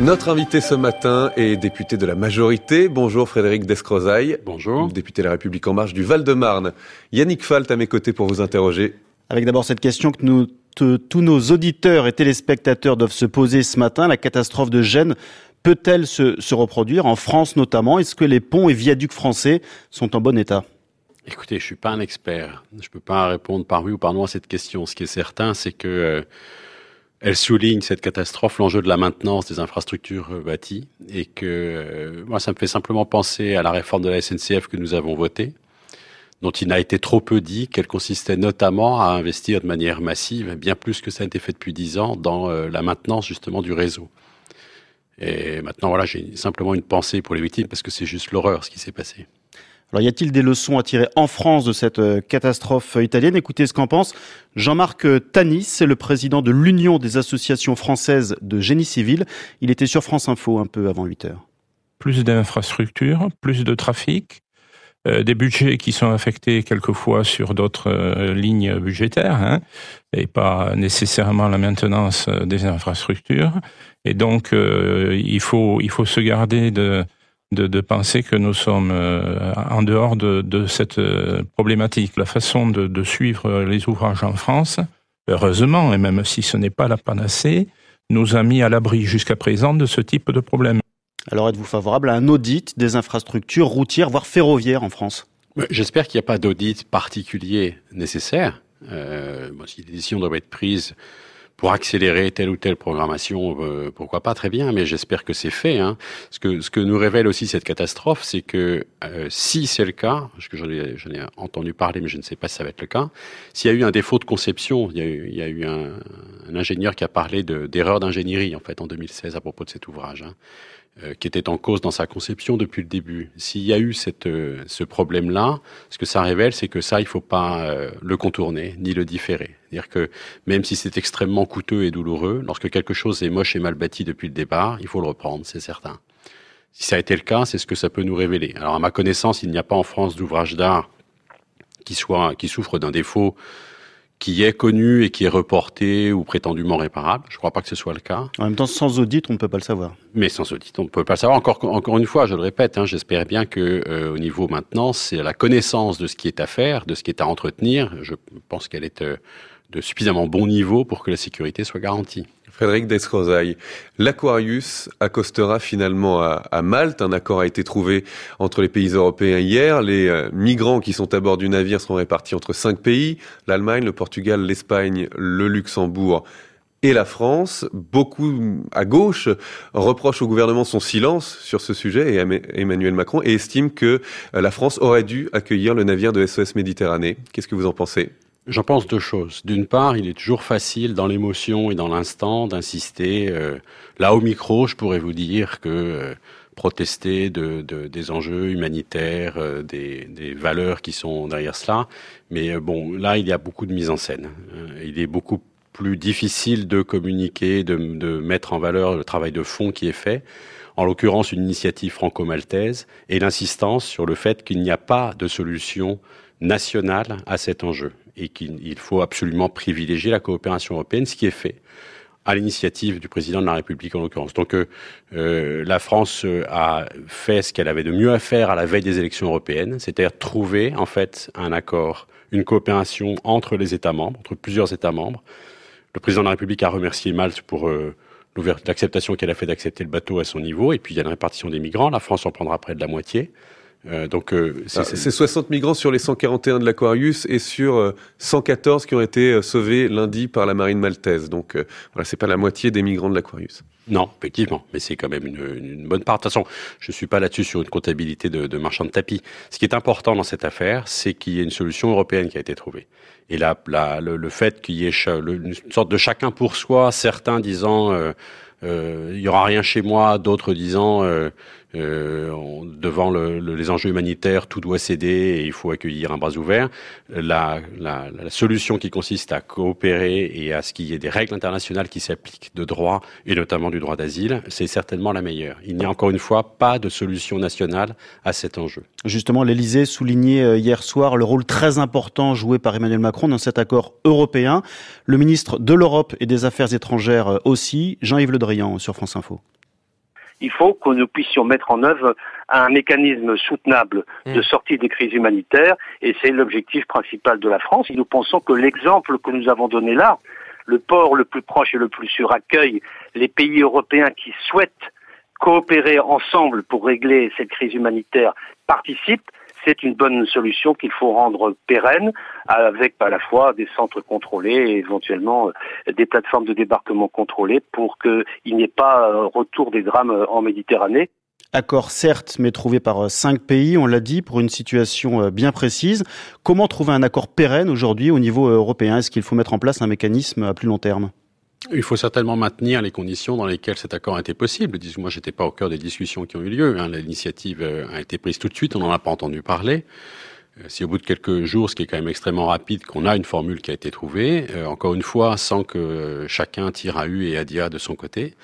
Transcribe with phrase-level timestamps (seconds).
[0.00, 2.88] Notre invité ce matin est député de la majorité.
[2.88, 4.38] Bonjour Frédéric Descrozaille.
[4.44, 4.88] Bonjour.
[4.88, 6.72] Député de la République en marche du Val-de-Marne.
[7.12, 8.96] Yannick Falt à mes côtés pour vous interroger.
[9.28, 13.78] Avec d'abord cette question que nous, tous nos auditeurs et téléspectateurs doivent se poser ce
[13.78, 14.08] matin.
[14.08, 15.14] La catastrophe de Gênes
[15.62, 18.00] peut-elle se, se reproduire, en France notamment?
[18.00, 20.64] Est-ce que les ponts et viaducs français sont en bon état?
[21.24, 22.64] Écoutez, je suis pas un expert.
[22.80, 24.86] Je peux pas répondre par oui ou par non à cette question.
[24.86, 26.22] Ce qui est certain, c'est que euh,
[27.24, 32.24] elle souligne cette catastrophe, l'enjeu de la maintenance des infrastructures euh, bâties, et que euh,
[32.26, 35.14] moi, ça me fait simplement penser à la réforme de la SNCF que nous avons
[35.14, 35.54] votée,
[36.42, 40.54] dont il n'a été trop peu dit qu'elle consistait notamment à investir de manière massive,
[40.56, 43.72] bien plus que ça a été fait depuis dix ans, dans la maintenance justement du
[43.72, 44.10] réseau.
[45.18, 48.64] Et maintenant, voilà, j'ai simplement une pensée pour les victimes parce que c'est juste l'horreur
[48.64, 49.26] ce qui s'est passé.
[49.94, 53.36] Alors y a-t-il des leçons à tirer en France de cette euh, catastrophe italienne?
[53.36, 54.12] Écoutez ce qu'en pense
[54.56, 59.24] Jean-Marc Tanis, c'est le président de l'Union des associations françaises de génie civil.
[59.60, 61.46] Il était sur France Info un peu avant 8 heures.
[62.00, 64.40] Plus d'infrastructures, plus de trafic,
[65.06, 69.60] euh, des budgets qui sont affectés quelquefois sur d'autres euh, lignes budgétaires, hein,
[70.12, 73.60] et pas nécessairement la maintenance des infrastructures.
[74.04, 77.04] Et donc, il faut il faut se garder de
[77.54, 82.16] de, de, penser que nous sommes euh, en dehors de, de, cette euh, problématique.
[82.16, 84.80] La façon de, de, suivre les ouvrages en France,
[85.28, 87.68] heureusement, et même si ce n'est pas la panacée,
[88.10, 90.80] nous a mis à l'abri jusqu'à présent de ce type de problème.
[91.30, 95.26] Alors êtes-vous favorable à un audit des infrastructures routières, voire ferroviaires en France?
[95.70, 98.62] J'espère qu'il n'y a pas d'audit particulier nécessaire.
[98.90, 100.94] Euh, bon, si des décisions doivent être prises
[101.56, 105.50] pour accélérer telle ou telle programmation, euh, pourquoi pas, très bien, mais j'espère que c'est
[105.50, 105.78] fait.
[105.78, 105.96] Hein.
[106.30, 109.92] Ce, que, ce que nous révèle aussi cette catastrophe, c'est que euh, si c'est le
[109.92, 112.64] cas, parce que j'en ai, ai, entendu parler, mais je ne sais pas si ça
[112.64, 113.10] va être le cas,
[113.52, 115.48] s'il y a eu un défaut de conception, il y a eu, il y a
[115.48, 115.94] eu un,
[116.48, 119.86] un, ingénieur qui a parlé d'erreur d'ingénierie en fait en 2016 à propos de cet
[119.86, 120.22] ouvrage.
[120.22, 120.34] Hein.
[121.02, 123.32] Euh, qui était en cause dans sa conception depuis le début.
[123.36, 125.58] S'il y a eu cette, euh, ce problème-là,
[125.90, 128.94] ce que ça révèle, c'est que ça, il ne faut pas euh, le contourner ni
[128.94, 129.56] le différer.
[129.68, 130.08] C'est-à-dire que
[130.46, 134.04] même si c'est extrêmement coûteux et douloureux, lorsque quelque chose est moche et mal bâti
[134.04, 135.98] depuis le départ, il faut le reprendre, c'est certain.
[136.70, 138.52] Si ça a été le cas, c'est ce que ça peut nous révéler.
[138.54, 140.90] Alors à ma connaissance, il n'y a pas en France d'ouvrage d'art
[141.84, 143.34] qui soit qui souffre d'un défaut
[144.24, 147.24] qui est connu et qui est reporté ou prétendument réparable.
[147.28, 148.30] Je ne crois pas que ce soit le cas.
[148.38, 149.96] En même temps, sans audit, on ne peut pas le savoir.
[150.14, 151.36] Mais sans audit, on ne peut pas le savoir.
[151.36, 154.94] Encore, encore une fois, je le répète, hein, j'espère bien que euh, au niveau maintenant,
[154.94, 157.94] c'est la connaissance de ce qui est à faire, de ce qui est à entretenir.
[158.00, 158.14] Je
[158.48, 159.18] pense qu'elle est euh,
[159.70, 162.26] de suffisamment bon niveau pour que la sécurité soit garantie.
[162.54, 163.56] Frédéric Descrozaille,
[163.98, 167.02] l'Aquarius accostera finalement à, Malte.
[167.02, 168.04] Un accord a été trouvé
[168.38, 169.82] entre les pays européens hier.
[169.82, 173.84] Les euh, migrants qui sont à bord du navire seront répartis entre cinq pays l'Allemagne,
[173.84, 176.22] le Portugal, l'Espagne, le Luxembourg
[176.84, 177.66] et la France.
[177.72, 179.28] Beaucoup à gauche
[179.72, 184.00] reprochent au gouvernement son silence sur ce sujet et Emmanuel Macron et estiment que
[184.36, 187.16] euh, la France aurait dû accueillir le navire de SOS Méditerranée.
[187.32, 188.12] Qu'est-ce que vous en pensez?
[188.46, 189.40] J'en pense deux choses.
[189.46, 193.30] D'une part, il est toujours facile dans l'émotion et dans l'instant d'insister.
[193.30, 193.58] Euh,
[193.98, 196.14] là au micro, je pourrais vous dire que euh,
[196.54, 201.88] protester de, de, des enjeux humanitaires, euh, des, des, valeurs qui sont derrière cela.
[202.30, 204.28] Mais bon, là, il y a beaucoup de mise en scène.
[204.84, 205.40] il est beaucoup
[205.72, 209.92] plus difficile de communiquer, de, de mettre en valeur le travail de fond qui est
[209.92, 210.22] fait
[210.76, 215.28] en l'occurrence une initiative franco-maltaise, et l'insistance sur le fait qu'il n'y a pas de
[215.28, 216.00] solution
[216.40, 221.30] nationale à cet enjeu et qu'il faut absolument privilégier la coopération européenne, ce qui est
[221.30, 221.56] fait
[222.24, 224.32] à l'initiative du président de la République en l'occurrence.
[224.32, 224.66] Donc euh,
[225.12, 228.64] euh la France euh, a fait ce qu'elle avait de mieux à faire à la
[228.66, 233.92] veille des élections européennes, c'est-à-dire trouver en fait un accord, une coopération entre les États
[233.92, 235.22] membres, entre plusieurs États membres.
[235.94, 237.70] Le président de la République a remercié Malte pour
[238.66, 241.02] l'acceptation qu'elle a fait d'accepter le bateau à son niveau, et puis il y a
[241.02, 241.90] une répartition des migrants.
[241.90, 243.30] La France en prendra près de la moitié.
[243.86, 248.86] Euh, donc euh, c'est 60 migrants sur les 141 de l'Aquarius et sur 114 euh,
[248.86, 251.28] qui ont été euh, sauvés lundi par la marine maltaise.
[251.28, 251.54] Donc
[251.92, 253.62] voilà, c'est pas la moitié des migrants de l'Aquarius.
[253.86, 256.16] Non, effectivement, mais c'est quand même une, une, bonne part.
[256.16, 256.46] De toute façon,
[256.80, 259.20] je suis pas là-dessus sur une comptabilité de, de marchand de tapis.
[259.50, 262.38] Ce qui est important dans cette affaire, c'est qu'il y ait une solution européenne qui
[262.38, 262.86] a été trouvée.
[263.28, 266.92] Et là, la, le, le, fait qu'il y ait une sorte de chacun pour soi,
[266.92, 268.12] certains disant euh,
[268.64, 271.30] euh, il y aura rien chez moi, d'autres disant euh,
[271.74, 272.32] euh,
[272.64, 276.36] devant le, le, les enjeux humanitaires, tout doit céder et il faut accueillir un bras
[276.36, 276.68] ouvert.
[277.08, 281.08] La, la, la solution qui consiste à coopérer et à ce qu'il y ait des
[281.08, 285.56] règles internationales qui s'appliquent de droit et notamment du droit d'asile, c'est certainement la meilleure.
[285.66, 287.94] Il n'y a encore une fois pas de solution nationale
[288.24, 288.84] à cet enjeu.
[289.04, 293.58] Justement, l'Elysée soulignait hier soir le rôle très important joué par Emmanuel Macron dans cet
[293.58, 294.62] accord européen.
[295.04, 299.40] Le ministre de l'Europe et des Affaires étrangères aussi, Jean-Yves Le Drian sur France Info.
[300.40, 302.14] Il faut que nous puissions mettre en œuvre
[302.48, 304.42] un mécanisme soutenable de mmh.
[304.42, 307.90] sortie des crises humanitaires, et c'est l'objectif principal de la France.
[307.90, 310.18] Et nous pensons que l'exemple que nous avons donné là,
[310.66, 312.80] le port le plus proche et le plus sûr accueille
[313.14, 314.72] les pays européens qui souhaitent
[315.40, 318.32] coopérer ensemble pour régler cette crise humanitaire,
[318.66, 319.22] participe,
[319.64, 322.12] c'est une bonne solution qu'il faut rendre pérenne
[322.46, 327.60] avec à la fois des centres contrôlés et éventuellement euh, des plateformes de débarquement contrôlées
[327.72, 331.10] pour qu'il n'y ait pas euh, retour des drames euh, en Méditerranée.
[331.52, 336.02] Accord certes, mais trouvé par cinq pays, on l'a dit, pour une situation bien précise.
[336.42, 338.98] Comment trouver un accord pérenne aujourd'hui au niveau européen?
[338.98, 341.10] Est-ce qu'il faut mettre en place un mécanisme à plus long terme?
[341.72, 344.78] Il faut certainement maintenir les conditions dans lesquelles cet accord a été possible.
[344.98, 346.78] Moi, j'étais pas au cœur des discussions qui ont eu lieu.
[346.78, 346.88] Hein.
[346.88, 349.84] L'initiative euh, a été prise tout de suite, on n'en a pas entendu parler.
[350.60, 353.06] Euh, si au bout de quelques jours, ce qui est quand même extrêmement rapide, qu'on
[353.06, 356.98] a une formule qui a été trouvée, euh, encore une fois, sans que chacun tire
[356.98, 358.34] à U et à DIA de son côté,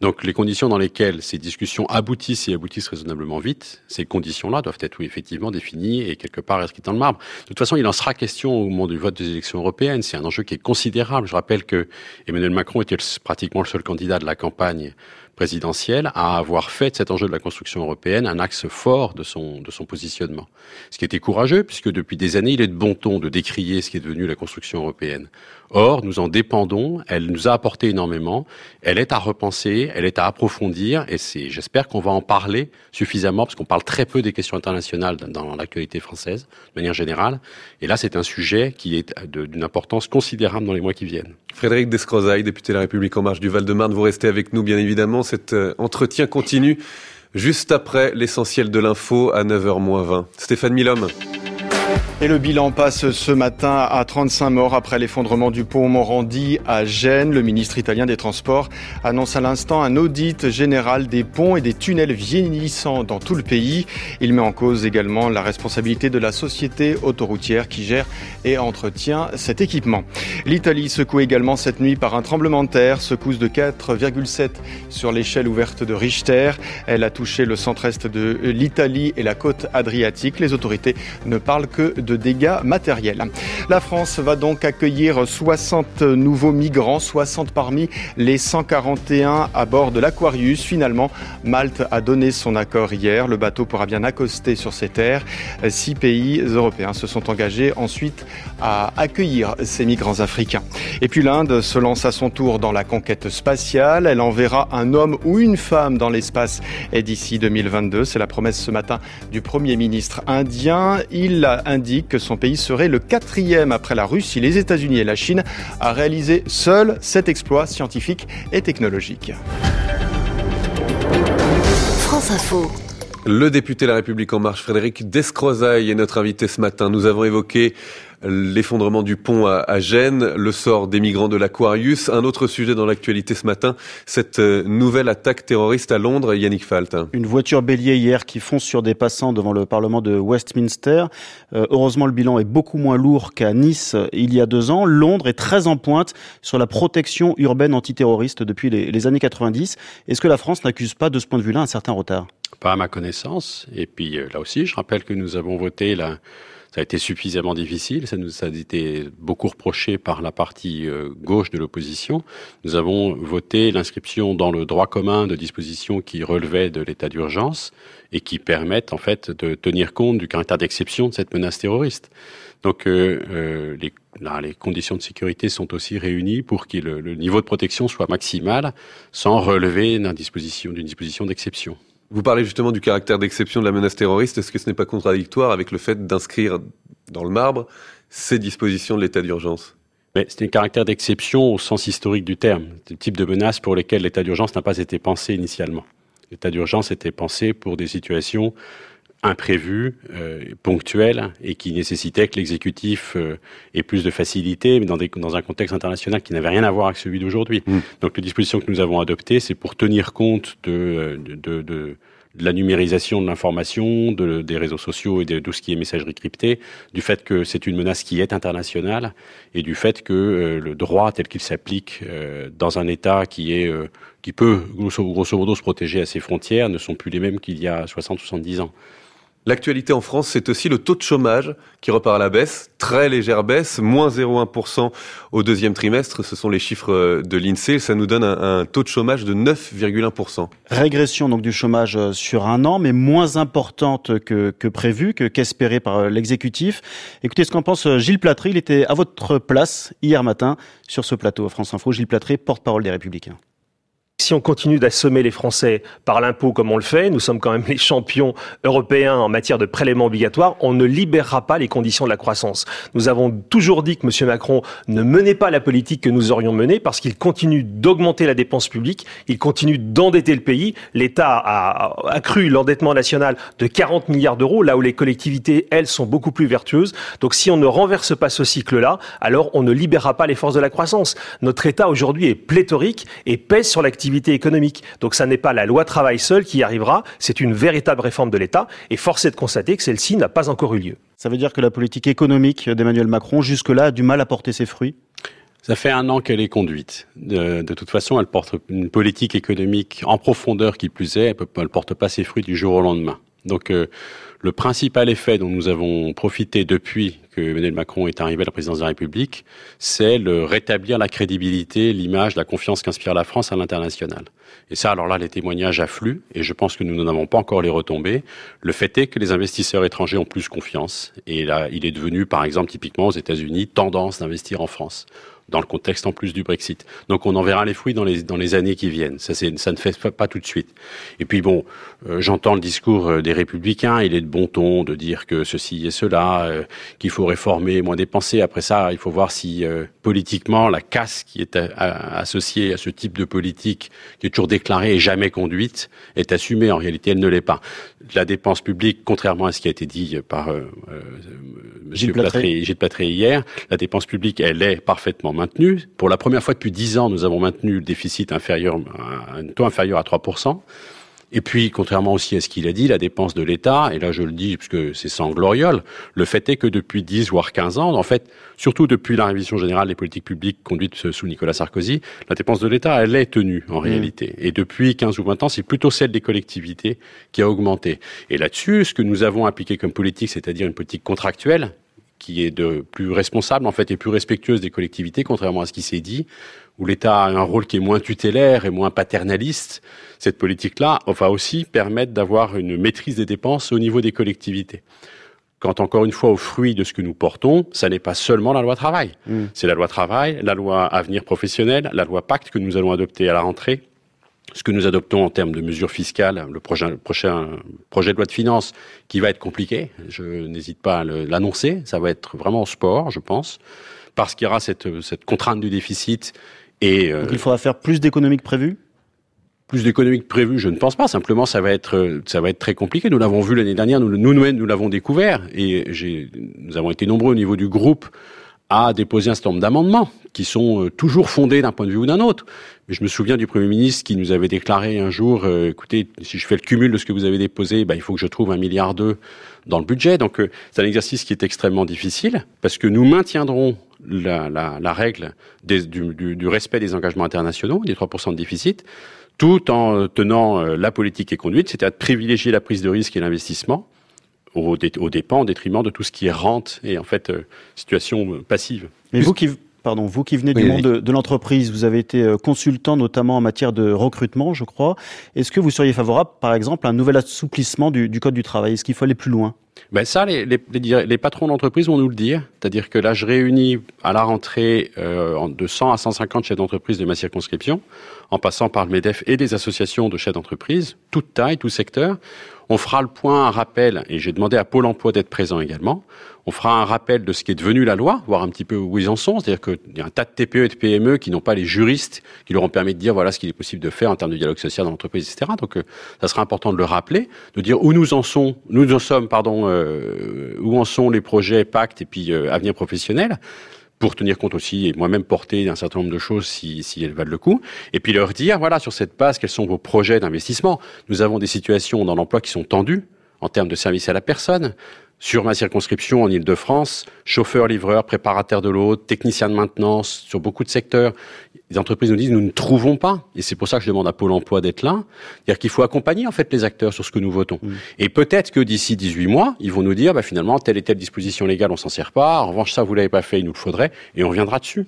[0.00, 4.78] donc les conditions dans lesquelles ces discussions aboutissent et aboutissent raisonnablement vite, ces conditions-là doivent
[4.80, 7.18] être effectivement définies et quelque part inscrites dans le marbre.
[7.42, 10.02] De toute façon, il en sera question au moment du vote des élections européennes.
[10.02, 11.26] C'est un enjeu qui est considérable.
[11.26, 11.88] Je rappelle que
[12.26, 14.94] Emmanuel Macron était pratiquement le seul candidat de la campagne
[15.36, 19.22] présidentielle à avoir fait de cet enjeu de la construction européenne un axe fort de
[19.22, 20.48] son, de son positionnement.
[20.90, 23.82] Ce qui était courageux, puisque depuis des années, il est de bon ton de décrier
[23.82, 25.28] ce qui est devenu la construction européenne.
[25.70, 28.46] Or, nous en dépendons, elle nous a apporté énormément,
[28.82, 32.70] elle est à repenser, elle est à approfondir, et c'est, j'espère qu'on va en parler
[32.92, 37.40] suffisamment, parce qu'on parle très peu des questions internationales dans l'actualité française, de manière générale,
[37.80, 41.34] et là, c'est un sujet qui est d'une importance considérable dans les mois qui viennent.
[41.54, 44.78] Frédéric Descrozaille, député de la République en marche du Val-de-Marne, vous restez avec nous, bien
[44.78, 45.22] évidemment.
[45.22, 46.78] Cet euh, entretien continue
[47.34, 50.26] juste après l'essentiel de l'info à 9h20.
[50.36, 51.08] Stéphane Milhomme.
[52.22, 56.86] Et le bilan passe ce matin à 35 morts après l'effondrement du pont Morandi à
[56.86, 57.30] Gênes.
[57.30, 58.70] Le ministre italien des Transports
[59.04, 63.42] annonce à l'instant un audit général des ponts et des tunnels vieillissants dans tout le
[63.42, 63.84] pays.
[64.22, 68.06] Il met en cause également la responsabilité de la société autoroutière qui gère
[68.46, 70.02] et entretient cet équipement.
[70.46, 74.52] L'Italie secoue également cette nuit par un tremblement de terre, secousse de 4,7
[74.88, 76.52] sur l'échelle ouverte de Richter.
[76.86, 80.40] Elle a touché le centre-est de l'Italie et la côte adriatique.
[80.40, 80.96] Les autorités
[81.26, 83.24] ne parlent que de dégâts matériels.
[83.68, 89.98] La France va donc accueillir 60 nouveaux migrants, 60 parmi les 141 à bord de
[89.98, 90.62] l'Aquarius.
[90.62, 91.10] Finalement,
[91.42, 93.26] Malte a donné son accord hier.
[93.26, 95.24] Le bateau pourra bien accoster sur ses terres.
[95.68, 98.26] Six pays européens se sont engagés ensuite
[98.60, 100.62] à accueillir ces migrants africains.
[101.02, 104.06] Et puis l'Inde se lance à son tour dans la conquête spatiale.
[104.06, 106.60] Elle enverra un homme ou une femme dans l'espace
[106.92, 108.04] d'ici 2022.
[108.04, 109.00] C'est la promesse ce matin
[109.32, 111.00] du Premier ministre indien.
[111.10, 115.16] Il indique que son pays serait le quatrième après la Russie, les États-Unis et la
[115.16, 115.42] Chine
[115.80, 119.32] à réaliser seul cet exploit scientifique et technologique.
[122.00, 122.70] France Info.
[123.28, 126.90] Le député de La République En Marche, Frédéric Descrozaille, est notre invité ce matin.
[126.90, 127.74] Nous avons évoqué
[128.22, 132.08] l'effondrement du pont à, Gênes, le sort des migrants de l'Aquarius.
[132.08, 133.76] Un autre sujet dans l'actualité ce matin,
[134.06, 136.96] cette euh, nouvelle attaque terroriste à Londres, Yannick Falt.
[137.12, 141.06] Une voiture bélier hier qui fonce sur des passants devant le Parlement de Westminster.
[141.52, 144.70] Euh, heureusement, le bilan est beaucoup moins lourd qu'à Nice euh, il y a deux
[144.70, 144.84] ans.
[144.84, 149.76] Londres est très en pointe sur la protection urbaine antiterroriste depuis les, les années 90.
[150.08, 152.26] Est-ce que la France n'accuse pas de ce point de vue-là un certain retard?
[152.60, 153.66] Pas à ma connaissance.
[153.74, 156.18] Et puis là aussi, je rappelle que nous avons voté la
[156.74, 158.06] ça a été suffisamment difficile.
[158.06, 162.22] Ça nous a été beaucoup reproché par la partie euh, gauche de l'opposition.
[162.64, 167.72] Nous avons voté l'inscription dans le droit commun de dispositions qui relevaient de l'état d'urgence
[168.12, 172.10] et qui permettent en fait de tenir compte du caractère d'exception de cette menace terroriste.
[172.62, 177.46] Donc euh, euh les, conditions de sécurité sont aussi réunies pour que le niveau de
[177.46, 178.72] protection soit maximal
[179.12, 181.76] sans relever d'une disposition d'exception.
[182.10, 184.38] Vous parlez justement du caractère d'exception de la menace terroriste.
[184.38, 186.60] Est-ce que ce n'est pas contradictoire avec le fait d'inscrire
[187.10, 187.66] dans le marbre
[188.10, 189.76] ces dispositions de l'état d'urgence?
[190.28, 194.02] C'est un caractère d'exception au sens historique du terme, le type de menace pour lesquelles
[194.02, 195.84] l'état d'urgence n'a pas été pensé initialement.
[196.30, 198.54] L'état d'urgence était pensé pour des situations
[199.22, 203.38] imprévues, euh, ponctuelles, et qui nécessitaient que l'exécutif euh,
[203.74, 206.70] ait plus de facilité, mais dans, des, dans, un contexte international qui n'avait rien à
[206.70, 207.62] voir avec celui d'aujourd'hui.
[207.66, 207.78] Mm.
[208.00, 211.96] Donc les dispositions que nous avons adoptées, c'est pour tenir compte de, de, de,
[212.38, 216.14] la numérisation de l'information, de, des réseaux sociaux et de tout ce qui est messagerie
[216.14, 216.60] cryptée,
[216.92, 219.14] du fait que c'est une menace qui est internationale
[219.54, 223.52] et du fait que euh, le droit tel qu'il s'applique euh, dans un État qui
[223.52, 223.88] est euh,
[224.22, 227.38] qui peut grosso, grosso, modo se protéger à ses frontières ne sont plus les mêmes
[227.38, 228.72] qu'il y a 60 ou 70 ans.
[229.48, 233.08] L'actualité en France, c'est aussi le taux de chômage qui repart à la baisse, très
[233.08, 234.90] légère baisse, moins 0,1%
[235.30, 236.24] au deuxième trimestre.
[236.24, 237.78] Ce sont les chiffres de l'INSEE.
[237.78, 240.48] Ça nous donne un, taux de chômage de 9,1%.
[240.68, 245.78] Régression donc du chômage euh, sur un an, mais moins importante que, prévu, que qu'espéré
[245.78, 246.82] par euh, l'exécutif.
[247.22, 248.50] Écoutez ce qu'en pense euh, Gilles Platré.
[248.50, 250.56] Il était à votre place hier matin
[250.88, 251.92] sur ce plateau à France Info.
[251.92, 253.38] Gilles Platré, porte-parole des Républicains.
[254.26, 257.52] Si on continue d'assommer les Français par l'impôt comme on le fait, nous sommes quand
[257.52, 262.06] même les champions européens en matière de prélèvements obligatoires, on ne libérera pas les conditions
[262.06, 262.64] de la croissance.
[262.94, 264.26] Nous avons toujours dit que M.
[264.26, 268.34] Macron ne menait pas la politique que nous aurions menée parce qu'il continue d'augmenter la
[268.34, 270.74] dépense publique, il continue d'endetter le pays.
[270.92, 276.04] L'État a accru l'endettement national de 40 milliards d'euros, là où les collectivités, elles, sont
[276.04, 276.94] beaucoup plus vertueuses.
[277.20, 280.54] Donc si on ne renverse pas ce cycle-là, alors on ne libérera pas les forces
[280.54, 281.14] de la croissance.
[281.42, 284.82] Notre État aujourd'hui est pléthorique et pèse sur l'activité économique.
[285.00, 288.30] Donc ça n'est pas la loi travail seule qui y arrivera, c'est une véritable réforme
[288.30, 290.96] de l'État et force est de constater que celle-ci n'a pas encore eu lieu.
[291.16, 294.52] Ça veut dire que la politique économique d'Emmanuel Macron jusque-là a du mal à porter
[294.52, 294.94] ses fruits?
[295.62, 297.08] Ça fait un an qu'elle est conduite.
[297.16, 301.36] De, toute façon, elle porte une politique économique en profondeur qui plus est.
[301.56, 303.18] Elle ne porte pas ses fruits du jour au lendemain.
[303.46, 303.86] Donc, euh,
[304.46, 308.52] le principal effet dont nous avons profité depuis que Emmanuel Macron est arrivé à la
[308.52, 309.44] présidence de la République,
[309.80, 314.26] c'est le rétablir la crédibilité, l'image, la confiance qu'inspire la France à l'international.
[314.70, 317.38] Et ça, alors là, les témoignages affluent, et je pense que nous n'en avons pas
[317.38, 318.22] encore les retombées.
[318.60, 322.24] Le fait est que les investisseurs étrangers ont plus confiance, et là, il est devenu,
[322.24, 325.06] par exemple, typiquement aux États-Unis, tendance d'investir en France
[325.48, 326.84] dans le contexte en plus du Brexit.
[327.08, 329.18] Donc on en verra les fruits dans les, dans les années qui viennent.
[329.18, 330.74] Ça, ça ne fait pas, tout de suite.
[331.20, 331.64] Et puis bon,
[332.08, 335.44] euh, j'entends le discours euh, des républicains, il est de bon ton de dire que
[335.44, 336.64] ceci et cela, euh,
[336.98, 338.40] qu'il faut réformer, moins dépenser.
[338.40, 339.64] Après ça, il faut voir si
[340.02, 344.94] politiquement la casse qui est associée à ce type de politique, qui est toujours déclarée
[344.94, 346.70] et jamais conduite, est assumée.
[346.72, 347.60] En réalité, elle ne l'est pas.
[348.14, 350.66] La dépense publique, contrairement à ce qui a été dit par M.
[351.92, 355.88] Gilles Platré hier, la dépense publique, elle est parfaitement maintenu.
[355.96, 358.78] Pour la première fois depuis dix ans, nous avons maintenu le déficit inférieur,
[359.32, 360.60] un taux inférieur à 3%.
[361.32, 364.12] Et puis, contrairement aussi à ce qu'il a dit, la dépense de l'État, et là
[364.12, 365.82] je le dis parce que c'est sans gloriole,
[366.14, 369.56] le fait est que depuis 10 voire 15 ans, en fait, surtout depuis la révision
[369.56, 373.64] générale des politiques publiques conduite sous Nicolas Sarkozy, la dépense de l'État, elle est tenue
[373.68, 373.84] en mmh.
[373.84, 374.34] réalité.
[374.38, 376.98] Et depuis 15 ou 20 ans, c'est plutôt celle des collectivités
[377.32, 377.98] qui a augmenté.
[378.30, 381.72] Et là-dessus, ce que nous avons appliqué comme politique, c'est-à-dire une politique contractuelle,
[382.18, 385.72] qui est de plus responsable en fait et plus respectueuse des collectivités, contrairement à ce
[385.72, 386.26] qui s'est dit,
[386.78, 389.82] où l'État a un rôle qui est moins tutélaire et moins paternaliste.
[390.18, 394.82] Cette politique-là va aussi permettre d'avoir une maîtrise des dépenses au niveau des collectivités.
[395.58, 398.52] Quant encore une fois au fruit de ce que nous portons, ça n'est pas seulement
[398.52, 399.12] la loi travail.
[399.26, 399.44] Mmh.
[399.54, 403.28] C'est la loi travail, la loi avenir professionnel, la loi pacte que nous allons adopter
[403.28, 403.82] à la rentrée,
[404.54, 407.48] ce que nous adoptons en termes de mesures fiscales, le prochain, prochain
[407.90, 408.72] projet de loi de finances,
[409.08, 413.10] qui va être compliqué, je n'hésite pas à l'annoncer, ça va être vraiment au sport,
[413.10, 413.58] je pense,
[414.14, 416.32] parce qu'il y aura cette, cette contrainte du déficit.
[416.80, 418.78] Et, euh, Donc il faudra faire plus d'économies que prévu
[419.68, 421.08] plus d'économies que prévu, je ne pense pas.
[421.08, 423.10] Simplement, ça va être, ça va être très compliqué.
[423.10, 425.84] Nous l'avons vu l'année dernière, nous, nous, nous l'avons découvert, et
[426.58, 428.06] nous avons été nombreux au niveau du groupe
[428.68, 431.96] à déposer un certain nombre d'amendements qui sont euh, toujours fondés d'un point de vue
[431.96, 432.44] ou d'un autre.
[432.88, 436.08] Mais je me souviens du Premier ministre qui nous avait déclaré un jour, euh, écoutez,
[436.20, 438.20] si je fais le cumul de ce que vous avez déposé, ben, il faut que
[438.20, 439.16] je trouve un milliard d'euros
[439.66, 440.18] dans le budget.
[440.18, 445.32] Donc euh, c'est un exercice qui est extrêmement difficile parce que nous maintiendrons la, règle
[445.64, 448.84] du, respect des engagements internationaux, des 3% de déficit,
[449.38, 453.20] tout en tenant la politique et conduite, c'est-à-dire de privilégier la prise de risque et
[453.20, 453.88] l'investissement
[454.56, 457.46] au, au, dépens, au détriment de tout ce qui est rente et en fait euh,
[457.74, 458.88] situation euh, passive.
[459.12, 459.48] Mais vous qui,
[459.82, 463.36] pardon, vous qui venez du monde de, de l'entreprise, vous avez été euh, consultant notamment
[463.36, 464.96] en matière de recrutement, je crois.
[465.34, 468.42] Est-ce que vous seriez favorable, par exemple, à un nouvel assouplissement du, du code du
[468.42, 468.74] travail?
[468.74, 469.54] Est-ce qu'il faut aller plus loin?
[469.92, 470.58] Ben ça, les, les,
[471.06, 472.42] les patrons d'entreprise vont nous le dire.
[472.60, 476.98] C'est-à-dire que là, je réunis à la rentrée euh, de 100 à 150 chefs d'entreprise
[476.98, 477.80] de ma circonscription,
[478.30, 482.16] en passant par le MEDEF et des associations de chefs d'entreprise, toute taille, tout secteur.
[482.68, 486.02] On fera le point, un rappel, et j'ai demandé à Pôle emploi d'être présent également.
[486.48, 488.76] On fera un rappel de ce qui est devenu la loi, voir un petit peu
[488.76, 489.40] où ils en sont.
[489.40, 491.64] C'est-à-dire qu'il y a un tas de TPE et de PME qui n'ont pas les
[491.64, 494.16] juristes qui leur ont permis de dire voilà ce qu'il est possible de faire en
[494.16, 495.52] termes de dialogue social dans l'entreprise, etc.
[495.60, 495.82] Donc, euh,
[496.20, 499.26] ça sera important de le rappeler, de dire où nous en sommes, nous en sommes,
[499.26, 503.38] pardon, euh, où en sont les projets Pacte et puis euh, Avenir professionnel
[503.98, 507.30] pour tenir compte aussi et moi-même porter d'un certain nombre de choses si, elles valent
[507.30, 507.60] le coup.
[507.92, 510.80] Et puis leur dire, voilà, sur cette base, quels sont vos projets d'investissement.
[511.08, 513.04] Nous avons des situations dans l'emploi qui sont tendues
[513.40, 514.74] en termes de service à la personne.
[515.18, 520.62] Sur ma circonscription en Ile-de-France, chauffeur, livreur, préparateur de l'eau, technicien de maintenance, sur beaucoup
[520.62, 521.14] de secteurs,
[521.70, 524.06] les entreprises nous disent nous ne trouvons pas, et c'est pour ça que je demande
[524.06, 525.02] à Pôle Emploi d'être là,
[525.44, 527.58] c'est-à-dire qu'il faut accompagner en fait les acteurs sur ce que nous votons.
[527.62, 527.72] Mm.
[527.98, 530.98] Et peut-être que d'ici 18 mois, ils vont nous dire bah, finalement telle et telle
[530.98, 533.52] disposition légale on s'en sert pas, en revanche ça vous l'avez pas fait, il nous
[533.52, 534.86] le faudrait, et on reviendra dessus.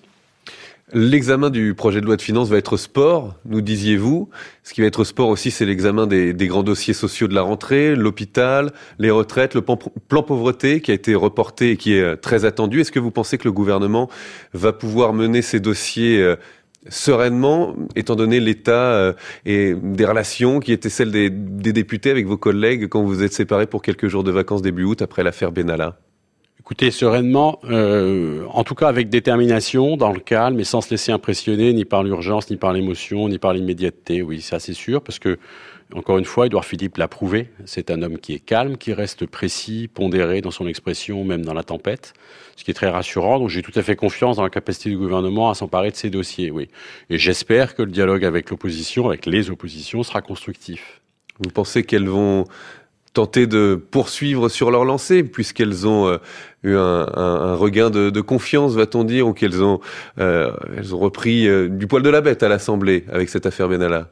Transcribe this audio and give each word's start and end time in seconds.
L'examen 0.94 1.50
du 1.50 1.74
projet 1.74 2.00
de 2.00 2.06
loi 2.06 2.16
de 2.16 2.22
finances 2.22 2.48
va 2.48 2.56
être 2.56 2.78
sport, 2.78 3.34
nous 3.44 3.60
disiez-vous. 3.60 4.30
Ce 4.64 4.72
qui 4.72 4.80
va 4.80 4.86
être 4.86 5.04
sport 5.04 5.28
aussi, 5.28 5.50
c'est 5.50 5.66
l'examen 5.66 6.06
des, 6.06 6.34
grands 6.46 6.62
dossiers 6.62 6.94
sociaux 6.94 7.28
de 7.28 7.34
la 7.34 7.42
rentrée, 7.42 7.94
l'hôpital, 7.94 8.72
les 8.98 9.10
retraites, 9.10 9.54
le 9.54 9.60
plan, 9.60 9.76
pauvreté 10.22 10.80
qui 10.80 10.90
a 10.90 10.94
été 10.94 11.14
reporté 11.14 11.72
et 11.72 11.76
qui 11.76 11.92
est 11.92 12.00
euh, 12.00 12.16
très 12.16 12.46
attendu. 12.46 12.80
Est-ce 12.80 12.92
que 12.92 12.98
vous 12.98 13.10
pensez 13.10 13.36
que 13.36 13.44
le 13.44 13.52
gouvernement 13.52 14.08
va 14.54 14.72
pouvoir 14.72 15.12
mener 15.12 15.42
ces 15.42 15.60
dossiers 15.60 16.22
euh, 16.22 16.36
sereinement, 16.88 17.74
étant 17.96 18.16
donné 18.16 18.40
l'état 18.40 18.92
euh, 18.92 19.12
et 19.44 19.74
des 19.74 20.04
relations 20.04 20.60
qui 20.60 20.72
étaient 20.72 20.88
celles 20.88 21.12
des, 21.12 21.30
des 21.30 21.72
députés 21.72 22.10
avec 22.10 22.26
vos 22.26 22.36
collègues 22.36 22.88
quand 22.88 23.02
vous 23.02 23.08
vous 23.08 23.22
êtes 23.22 23.32
séparés 23.32 23.66
pour 23.66 23.82
quelques 23.82 24.08
jours 24.08 24.24
de 24.24 24.30
vacances 24.30 24.62
début 24.62 24.84
août 24.84 25.02
après 25.02 25.22
l'affaire 25.22 25.52
Benalla 25.52 25.98
Écoutez, 26.68 26.90
sereinement, 26.90 27.60
euh, 27.64 28.44
en 28.50 28.62
tout 28.62 28.74
cas 28.74 28.88
avec 28.88 29.08
détermination, 29.08 29.96
dans 29.96 30.12
le 30.12 30.20
calme, 30.20 30.56
mais 30.56 30.64
sans 30.64 30.82
se 30.82 30.90
laisser 30.90 31.10
impressionner 31.10 31.72
ni 31.72 31.86
par 31.86 32.02
l'urgence, 32.02 32.50
ni 32.50 32.58
par 32.58 32.74
l'émotion, 32.74 33.26
ni 33.30 33.38
par 33.38 33.54
l'immédiateté. 33.54 34.20
Oui, 34.20 34.42
ça 34.42 34.58
c'est 34.58 34.74
sûr, 34.74 35.00
parce 35.00 35.18
que, 35.18 35.38
encore 35.94 36.18
une 36.18 36.26
fois, 36.26 36.44
Edouard 36.44 36.66
Philippe 36.66 36.98
l'a 36.98 37.08
prouvé. 37.08 37.48
C'est 37.64 37.90
un 37.90 38.02
homme 38.02 38.18
qui 38.18 38.34
est 38.34 38.38
calme, 38.38 38.76
qui 38.76 38.92
reste 38.92 39.24
précis, 39.24 39.88
pondéré 39.88 40.42
dans 40.42 40.50
son 40.50 40.66
expression, 40.66 41.24
même 41.24 41.42
dans 41.42 41.54
la 41.54 41.62
tempête, 41.62 42.12
ce 42.54 42.64
qui 42.64 42.70
est 42.70 42.74
très 42.74 42.90
rassurant. 42.90 43.38
Donc 43.38 43.48
j'ai 43.48 43.62
tout 43.62 43.72
à 43.74 43.82
fait 43.82 43.96
confiance 43.96 44.36
dans 44.36 44.42
la 44.42 44.50
capacité 44.50 44.90
du 44.90 44.98
gouvernement 44.98 45.48
à 45.48 45.54
s'emparer 45.54 45.90
de 45.90 45.96
ces 45.96 46.10
dossiers, 46.10 46.50
oui. 46.50 46.68
Et 47.08 47.16
j'espère 47.16 47.76
que 47.76 47.82
le 47.82 47.90
dialogue 47.90 48.26
avec 48.26 48.50
l'opposition, 48.50 49.08
avec 49.08 49.24
les 49.24 49.48
oppositions, 49.48 50.02
sera 50.02 50.20
constructif. 50.20 51.00
Vous 51.40 51.48
pensez 51.50 51.82
qu'elles 51.82 52.10
vont 52.10 52.44
tenter 53.12 53.46
de 53.46 53.80
poursuivre 53.90 54.48
sur 54.48 54.70
leur 54.70 54.84
lancée, 54.84 55.22
puisqu'elles 55.22 55.86
ont 55.86 56.08
euh, 56.08 56.18
eu 56.62 56.76
un, 56.76 57.54
regain 57.54 57.90
de, 57.90 58.20
confiance, 58.20 58.74
va-t-on 58.74 59.04
dire, 59.04 59.26
ou 59.26 59.32
qu'elles 59.32 59.62
ont, 59.62 59.80
euh, 60.18 60.52
elles 60.76 60.94
ont 60.94 60.98
repris 60.98 61.48
euh, 61.48 61.68
du 61.68 61.86
poil 61.86 62.02
de 62.02 62.10
la 62.10 62.20
bête 62.20 62.42
à 62.42 62.48
l'Assemblée 62.48 63.04
avec 63.10 63.28
cette 63.28 63.46
affaire 63.46 63.68
Benalla? 63.68 64.08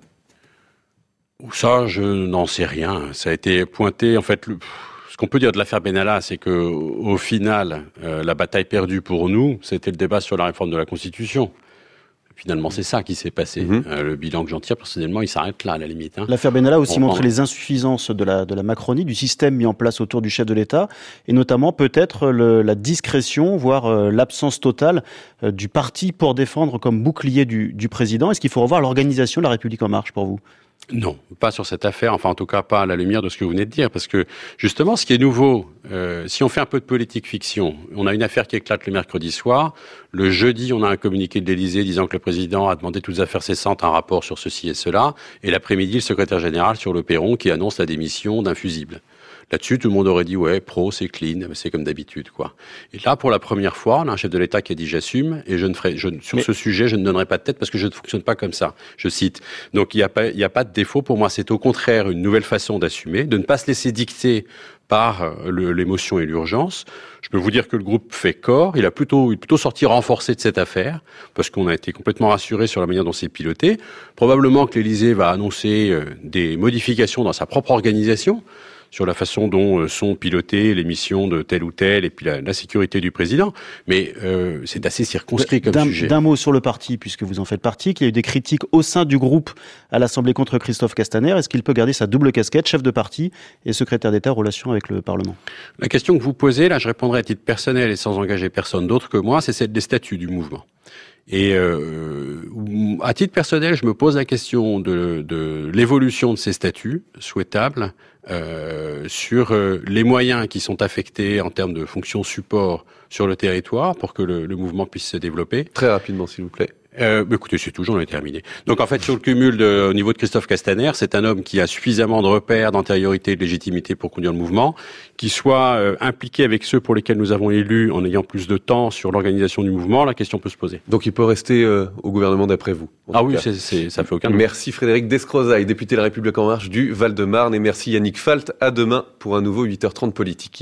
Ça, 1.52 1.86
je 1.86 2.02
n'en 2.02 2.46
sais 2.46 2.64
rien. 2.64 3.12
Ça 3.12 3.30
a 3.30 3.32
été 3.32 3.66
pointé, 3.66 4.16
en 4.16 4.22
fait, 4.22 4.46
ce 5.10 5.16
qu'on 5.16 5.26
peut 5.26 5.38
dire 5.38 5.52
de 5.52 5.58
l'affaire 5.58 5.80
Benalla, 5.80 6.20
c'est 6.20 6.38
que 6.38 6.50
au 6.50 7.18
final, 7.18 7.84
la 8.02 8.34
bataille 8.34 8.64
perdue 8.64 9.02
pour 9.02 9.28
nous, 9.28 9.58
c'était 9.62 9.90
le 9.90 9.98
débat 9.98 10.20
sur 10.20 10.38
la 10.38 10.46
réforme 10.46 10.70
de 10.70 10.76
la 10.78 10.86
Constitution. 10.86 11.52
Finalement, 12.36 12.68
c'est 12.68 12.82
ça 12.82 13.02
qui 13.02 13.14
s'est 13.14 13.30
passé. 13.30 13.62
Mhm. 13.62 13.84
Euh, 13.86 14.02
le 14.02 14.14
bilan 14.14 14.44
que 14.44 14.50
j'en 14.50 14.60
tire, 14.60 14.76
personnellement, 14.76 15.22
il 15.22 15.28
s'arrête 15.28 15.64
là, 15.64 15.72
à 15.72 15.78
la 15.78 15.86
limite. 15.86 16.18
Hein. 16.18 16.26
L'affaire 16.28 16.52
Benalla 16.52 16.76
a 16.76 16.78
aussi 16.78 17.00
montré 17.00 17.22
les 17.22 17.40
insuffisances 17.40 18.10
de 18.10 18.24
la, 18.24 18.44
de 18.44 18.54
la 18.54 18.62
Macronie, 18.62 19.06
du 19.06 19.14
système 19.14 19.54
mis 19.54 19.64
en 19.64 19.72
place 19.72 20.02
autour 20.02 20.20
du 20.20 20.28
chef 20.28 20.44
de 20.44 20.52
l'État, 20.52 20.88
et 21.28 21.32
notamment 21.32 21.72
peut-être 21.72 22.28
la 22.28 22.74
discrétion, 22.74 23.56
voire 23.56 23.86
euh, 23.86 24.10
l'absence 24.10 24.60
totale 24.60 25.02
euh, 25.42 25.50
du 25.50 25.68
parti 25.68 26.12
pour 26.12 26.34
défendre 26.34 26.78
comme 26.78 27.02
bouclier 27.02 27.46
du, 27.46 27.72
du 27.72 27.88
président. 27.88 28.30
Est-ce 28.30 28.40
qu'il 28.40 28.50
faut 28.50 28.60
revoir 28.60 28.82
l'organisation 28.82 29.40
de 29.40 29.44
la 29.44 29.50
République 29.50 29.82
en 29.82 29.88
marche 29.88 30.12
pour 30.12 30.26
vous? 30.26 30.38
Non, 30.92 31.18
pas 31.40 31.50
sur 31.50 31.66
cette 31.66 31.84
affaire, 31.84 32.14
enfin 32.14 32.28
en 32.28 32.36
tout 32.36 32.46
cas 32.46 32.62
pas 32.62 32.82
à 32.82 32.86
la 32.86 32.94
lumière 32.94 33.20
de 33.20 33.28
ce 33.28 33.36
que 33.36 33.44
vous 33.44 33.50
venez 33.50 33.64
de 33.64 33.70
dire, 33.70 33.90
parce 33.90 34.06
que 34.06 34.24
justement 34.56 34.94
ce 34.94 35.04
qui 35.04 35.14
est 35.14 35.18
nouveau, 35.18 35.68
euh, 35.90 36.28
si 36.28 36.44
on 36.44 36.48
fait 36.48 36.60
un 36.60 36.66
peu 36.66 36.78
de 36.78 36.84
politique 36.84 37.26
fiction, 37.26 37.74
on 37.96 38.06
a 38.06 38.14
une 38.14 38.22
affaire 38.22 38.46
qui 38.46 38.54
éclate 38.54 38.86
le 38.86 38.92
mercredi 38.92 39.32
soir, 39.32 39.74
le 40.12 40.30
jeudi 40.30 40.72
on 40.72 40.84
a 40.84 40.88
un 40.88 40.96
communiqué 40.96 41.40
de 41.40 41.46
l'Élysée 41.46 41.82
disant 41.82 42.06
que 42.06 42.12
le 42.12 42.20
président 42.20 42.68
a 42.68 42.76
demandé 42.76 43.00
toutes 43.00 43.18
affaires 43.18 43.42
cessantes 43.42 43.82
un 43.82 43.90
rapport 43.90 44.22
sur 44.22 44.38
ceci 44.38 44.68
et 44.68 44.74
cela, 44.74 45.16
et 45.42 45.50
l'après-midi 45.50 45.94
le 45.94 46.00
secrétaire 46.00 46.38
général 46.38 46.76
sur 46.76 46.92
le 46.92 47.02
perron 47.02 47.34
qui 47.34 47.50
annonce 47.50 47.78
la 47.78 47.86
démission 47.86 48.42
d'un 48.42 48.54
fusible. 48.54 49.00
Là-dessus, 49.52 49.78
tout 49.78 49.86
le 49.86 49.94
monde 49.94 50.08
aurait 50.08 50.24
dit 50.24 50.36
ouais, 50.36 50.60
pro, 50.60 50.90
c'est 50.90 51.06
clean, 51.06 51.40
c'est 51.54 51.70
comme 51.70 51.84
d'habitude, 51.84 52.30
quoi. 52.30 52.54
Et 52.92 52.98
là, 53.04 53.14
pour 53.14 53.30
la 53.30 53.38
première 53.38 53.76
fois, 53.76 54.00
on 54.04 54.08
a 54.08 54.12
un 54.12 54.16
chef 54.16 54.30
de 54.30 54.38
l'État 54.38 54.60
qui 54.60 54.72
a 54.72 54.74
dit 54.74 54.88
j'assume 54.88 55.44
et 55.46 55.56
je 55.56 55.66
ne 55.66 55.74
ferai, 55.74 55.96
je, 55.96 56.08
sur 56.20 56.40
ce 56.40 56.52
sujet, 56.52 56.88
je 56.88 56.96
ne 56.96 57.04
donnerai 57.04 57.26
pas 57.26 57.38
de 57.38 57.44
tête 57.44 57.56
parce 57.56 57.70
que 57.70 57.78
je 57.78 57.86
ne 57.86 57.92
fonctionne 57.92 58.22
pas 58.22 58.34
comme 58.34 58.52
ça. 58.52 58.74
Je 58.96 59.08
cite. 59.08 59.40
Donc 59.72 59.94
il 59.94 59.98
n'y 59.98 60.02
a 60.02 60.08
pas, 60.08 60.26
il 60.26 60.42
a 60.42 60.48
pas 60.48 60.64
de 60.64 60.72
défaut 60.72 61.00
pour 61.00 61.16
moi. 61.16 61.30
C'est 61.30 61.52
au 61.52 61.58
contraire 61.58 62.10
une 62.10 62.22
nouvelle 62.22 62.42
façon 62.42 62.80
d'assumer, 62.80 63.22
de 63.22 63.38
ne 63.38 63.44
pas 63.44 63.56
se 63.56 63.68
laisser 63.68 63.92
dicter 63.92 64.46
par 64.88 65.22
euh, 65.22 65.72
l'émotion 65.72 66.18
et 66.18 66.26
l'urgence. 66.26 66.84
Je 67.22 67.28
peux 67.28 67.38
vous 67.38 67.52
dire 67.52 67.68
que 67.68 67.76
le 67.76 67.84
groupe 67.84 68.12
fait 68.12 68.34
corps. 68.34 68.76
Il 68.76 68.84
a 68.84 68.90
plutôt, 68.90 69.30
il 69.30 69.34
est 69.34 69.38
plutôt 69.38 69.58
sorti 69.58 69.86
renforcé 69.86 70.34
de 70.34 70.40
cette 70.40 70.58
affaire 70.58 71.00
parce 71.34 71.50
qu'on 71.50 71.68
a 71.68 71.74
été 71.74 71.92
complètement 71.92 72.28
rassuré 72.28 72.66
sur 72.66 72.80
la 72.80 72.88
manière 72.88 73.04
dont 73.04 73.12
c'est 73.12 73.28
piloté. 73.28 73.78
Probablement 74.16 74.66
que 74.66 74.78
l'Élysée 74.78 75.14
va 75.14 75.30
annoncer 75.30 75.90
euh, 75.90 76.04
des 76.24 76.56
modifications 76.56 77.22
dans 77.22 77.32
sa 77.32 77.46
propre 77.46 77.70
organisation 77.70 78.42
sur 78.90 79.06
la 79.06 79.14
façon 79.14 79.48
dont 79.48 79.80
euh, 79.80 79.88
sont 79.88 80.14
pilotées 80.14 80.74
les 80.74 80.84
missions 80.84 81.28
de 81.28 81.42
tel 81.42 81.62
ou 81.62 81.72
tel 81.72 82.04
et 82.04 82.10
puis 82.10 82.26
la, 82.26 82.52
sécurité 82.52 83.00
du 83.00 83.10
président. 83.10 83.52
Mais 83.86 84.14
euh, 84.22 84.62
c'est 84.64 84.86
assez 84.86 85.04
circonscrit 85.04 85.60
comme 85.60 85.74
sujet. 85.84 86.06
D'un 86.06 86.20
mot 86.20 86.36
sur 86.36 86.52
le 86.52 86.60
parti, 86.60 86.96
puisque 86.96 87.22
vous 87.22 87.40
en 87.40 87.44
faites 87.44 87.60
partie, 87.60 87.94
qu'il 87.94 88.04
y 88.04 88.08
a 88.08 88.10
eu 88.10 88.12
des 88.12 88.22
critiques 88.22 88.62
au 88.72 88.82
sein 88.82 89.04
du 89.04 89.18
groupe 89.18 89.50
à 89.90 89.98
l'Assemblée 89.98 90.32
contre 90.32 90.58
Christophe 90.58 90.94
Castaner. 90.94 91.32
Est-ce 91.32 91.48
qu'il 91.48 91.62
peut 91.62 91.72
garder 91.72 91.92
sa 91.92 92.06
double 92.06 92.32
casquette, 92.32 92.66
chef 92.66 92.82
de 92.82 92.90
parti 92.90 93.30
et 93.64 93.72
secrétaire 93.72 94.12
d'État 94.12 94.32
en 94.32 94.34
relation 94.34 94.70
avec 94.70 94.88
le 94.88 95.02
Parlement? 95.02 95.36
La 95.78 95.88
question 95.88 96.16
que 96.16 96.22
vous 96.22 96.34
posez, 96.34 96.68
là, 96.68 96.78
je 96.78 96.88
répondrai 96.88 97.20
à 97.20 97.22
titre 97.22 97.42
personnel 97.42 97.90
et 97.90 97.96
sans 97.96 98.18
engager 98.18 98.48
personne 98.48 98.86
d'autre 98.86 99.08
que 99.08 99.18
moi, 99.18 99.40
c'est 99.40 99.52
celle 99.52 99.72
des 99.72 99.80
statuts 99.80 100.18
du 100.18 100.28
mouvement. 100.28 100.64
Et 101.28 101.54
euh, 101.54 102.42
à 103.02 103.12
titre 103.12 103.32
personnel, 103.32 103.74
je 103.74 103.84
me 103.84 103.94
pose 103.94 104.16
la 104.16 104.24
question 104.24 104.78
de, 104.78 105.70
l'évolution 105.72 106.32
de 106.32 106.38
ces 106.38 106.52
statuts 106.52 107.02
souhaitables 107.18 107.92
euh, 108.30 109.04
sur 109.08 109.52
euh, 109.52 109.82
les 109.86 110.04
moyens 110.04 110.46
qui 110.46 110.60
sont 110.60 110.82
affectés 110.82 111.40
en 111.40 111.50
termes 111.50 111.74
de 111.74 111.84
fonctions 111.84 112.22
support 112.22 112.86
sur 113.08 113.26
le 113.26 113.34
territoire 113.34 113.96
pour 113.96 114.14
que 114.14 114.22
le 114.22 114.56
mouvement 114.56 114.86
puisse 114.86 115.06
se 115.08 115.16
développer. 115.16 115.64
Très 115.64 115.90
rapidement, 115.90 116.26
s'il 116.26 116.44
vous 116.44 116.50
plaît. 116.50 116.70
Euh, 117.00 117.24
écoutez, 117.30 117.58
c'est 117.58 117.70
tout, 117.70 117.84
j'en 117.84 117.98
ai 118.00 118.06
terminé. 118.06 118.42
Donc 118.66 118.80
en 118.80 118.86
fait, 118.86 119.02
sur 119.02 119.14
le 119.14 119.20
cumul 119.20 119.56
de, 119.56 119.88
au 119.88 119.92
niveau 119.92 120.12
de 120.12 120.18
Christophe 120.18 120.46
Castaner, 120.46 120.92
c'est 120.94 121.14
un 121.14 121.24
homme 121.24 121.42
qui 121.42 121.60
a 121.60 121.66
suffisamment 121.66 122.22
de 122.22 122.28
repères, 122.28 122.72
d'antériorité 122.72 123.32
et 123.32 123.36
de 123.36 123.40
légitimité 123.40 123.94
pour 123.94 124.10
conduire 124.10 124.32
le 124.32 124.38
mouvement, 124.38 124.74
qui 125.16 125.28
soit 125.28 125.74
euh, 125.76 125.96
impliqué 126.00 126.44
avec 126.44 126.64
ceux 126.64 126.80
pour 126.80 126.94
lesquels 126.94 127.18
nous 127.18 127.32
avons 127.32 127.50
élu 127.50 127.90
en 127.92 128.04
ayant 128.04 128.22
plus 128.22 128.46
de 128.46 128.56
temps 128.56 128.90
sur 128.90 129.12
l'organisation 129.12 129.62
du 129.62 129.70
mouvement, 129.70 130.04
la 130.04 130.14
question 130.14 130.38
peut 130.38 130.48
se 130.48 130.56
poser. 130.56 130.80
Donc 130.88 131.06
il 131.06 131.12
peut 131.12 131.24
rester 131.24 131.64
euh, 131.64 131.86
au 132.02 132.10
gouvernement 132.10 132.46
d'après 132.46 132.72
vous 132.72 132.88
Ah 133.12 133.22
oui, 133.22 133.36
c'est, 133.40 133.90
ça 133.90 134.04
fait 134.04 134.14
aucun 134.14 134.28
doute. 134.28 134.38
Merci 134.38 134.72
Frédéric 134.72 135.08
Descrozaille, 135.08 135.66
député 135.66 135.94
de 135.94 135.98
la 135.98 136.04
République 136.04 136.36
En 136.38 136.46
Marche 136.46 136.68
du 136.68 136.92
Val-de-Marne, 136.92 137.54
et 137.54 137.58
merci 137.58 137.92
Yannick 137.92 138.18
Falt. 138.18 138.52
À 138.60 138.70
demain 138.70 139.04
pour 139.18 139.36
un 139.36 139.42
nouveau 139.42 139.66
8h30 139.66 140.12
politique. 140.12 140.54